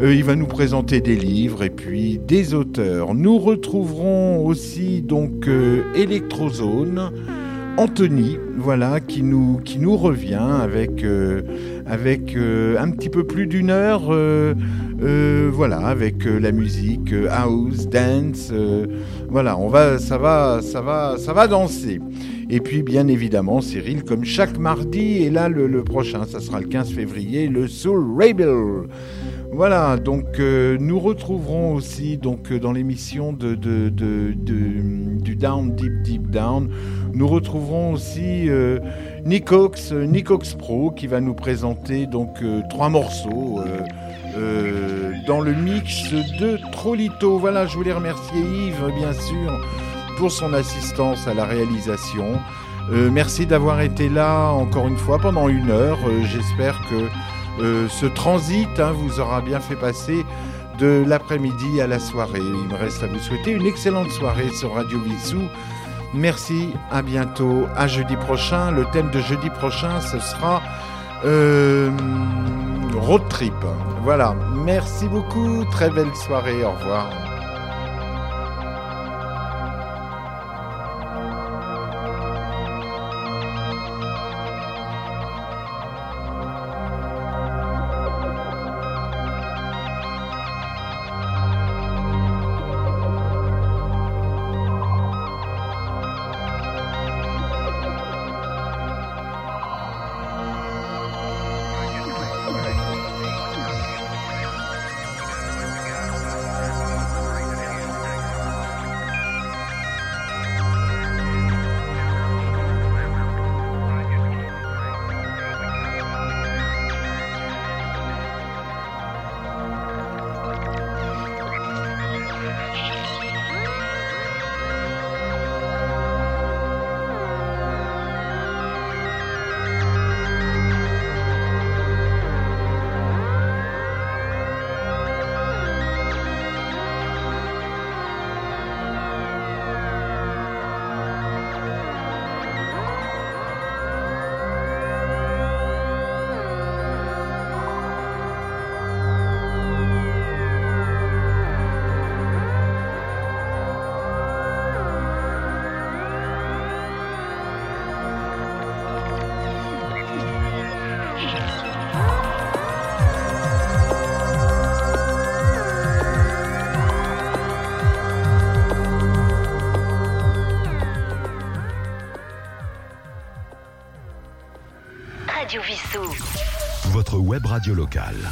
Euh, 0.00 0.14
il 0.14 0.24
va 0.24 0.34
nous 0.34 0.46
présenter 0.46 1.00
des 1.00 1.16
livres 1.16 1.62
et 1.62 1.70
puis 1.70 2.18
des 2.18 2.54
auteurs. 2.54 3.14
Nous 3.14 3.38
retrouverons 3.38 4.44
aussi 4.44 5.02
donc 5.02 5.46
euh, 5.46 5.82
Electrozone, 5.94 7.12
Anthony, 7.76 8.38
voilà, 8.56 9.00
qui 9.00 9.22
nous, 9.22 9.60
qui 9.64 9.78
nous 9.78 9.96
revient 9.96 10.48
avec, 10.62 11.04
euh, 11.04 11.42
avec 11.86 12.36
un 12.36 12.90
petit 12.90 13.10
peu 13.10 13.24
plus 13.24 13.46
d'une 13.46 13.70
heure, 13.70 14.12
voilà, 15.52 15.78
avec 15.78 16.24
la 16.24 16.52
musique 16.52 17.12
house, 17.30 17.88
dance, 17.88 18.52
voilà, 19.28 19.58
on 19.58 19.68
va, 19.68 19.98
ça 19.98 20.18
va, 20.18 20.60
ça 20.62 20.80
va, 20.80 21.16
ça 21.18 21.32
va 21.32 21.46
danser. 21.46 22.00
Et 22.50 22.60
puis 22.60 22.82
bien 22.82 23.08
évidemment, 23.08 23.60
Cyril, 23.60 24.04
comme 24.04 24.24
chaque 24.24 24.58
mardi, 24.58 25.22
et 25.22 25.30
là 25.30 25.48
le, 25.48 25.84
prochain, 25.84 26.24
ça 26.24 26.40
sera 26.40 26.60
le 26.60 26.66
15 26.66 26.92
février, 26.92 27.48
le 27.48 27.66
Soul 27.68 28.20
Rebel. 28.20 28.88
Voilà, 29.54 29.98
donc 29.98 30.40
euh, 30.40 30.78
nous 30.80 30.98
retrouverons 30.98 31.74
aussi 31.74 32.16
donc 32.16 32.50
euh, 32.50 32.58
dans 32.58 32.72
l'émission 32.72 33.34
de, 33.34 33.54
de, 33.54 33.90
du 33.90 35.36
Down 35.36 35.74
Deep 35.74 36.02
Deep 36.02 36.30
Down, 36.30 36.70
nous 37.12 37.28
retrouverons 37.28 37.92
aussi 37.92 38.48
euh, 38.48 38.78
Nicox, 39.26 39.92
euh, 39.92 40.04
Nicox 40.06 40.54
Pro 40.54 40.90
qui 40.90 41.06
va 41.06 41.20
nous 41.20 41.34
présenter 41.34 42.06
donc 42.06 42.42
trois 42.70 42.88
morceaux 42.88 43.60
dans 45.26 45.42
le 45.42 45.52
mix 45.52 46.10
de 46.40 46.58
Trolito. 46.72 47.38
Voilà, 47.38 47.66
je 47.66 47.76
voulais 47.76 47.92
remercier 47.92 48.40
Yves 48.40 48.90
bien 48.96 49.12
sûr 49.12 49.60
pour 50.22 50.30
son 50.30 50.52
assistance 50.52 51.26
à 51.26 51.34
la 51.34 51.44
réalisation. 51.44 52.38
Euh, 52.92 53.10
merci 53.10 53.44
d'avoir 53.44 53.80
été 53.80 54.08
là 54.08 54.52
encore 54.52 54.86
une 54.86 54.96
fois 54.96 55.18
pendant 55.18 55.48
une 55.48 55.68
heure. 55.68 55.98
Euh, 56.06 56.22
J'espère 56.22 56.80
que 56.88 57.60
euh, 57.60 57.88
ce 57.88 58.06
transit 58.06 58.68
hein, 58.78 58.92
vous 58.92 59.18
aura 59.18 59.40
bien 59.40 59.58
fait 59.58 59.74
passer 59.74 60.24
de 60.78 61.02
l'après-midi 61.04 61.80
à 61.80 61.88
la 61.88 61.98
soirée. 61.98 62.38
Il 62.38 62.68
me 62.68 62.76
reste 62.76 63.02
à 63.02 63.08
vous 63.08 63.18
souhaiter 63.18 63.50
une 63.50 63.66
excellente 63.66 64.12
soirée 64.12 64.50
sur 64.50 64.74
Radio 64.74 65.00
Vissou. 65.00 65.42
Merci, 66.14 66.68
à 66.92 67.02
bientôt, 67.02 67.66
à 67.74 67.88
jeudi 67.88 68.14
prochain. 68.14 68.70
Le 68.70 68.84
thème 68.92 69.10
de 69.10 69.18
jeudi 69.18 69.50
prochain, 69.50 70.00
ce 70.00 70.20
sera 70.20 70.62
road 72.96 73.22
trip. 73.28 73.54
Voilà, 74.04 74.36
merci 74.54 75.08
beaucoup, 75.08 75.64
très 75.72 75.90
belle 75.90 76.14
soirée, 76.14 76.64
au 76.64 76.70
revoir. 76.70 77.31
Locale. 177.94 178.31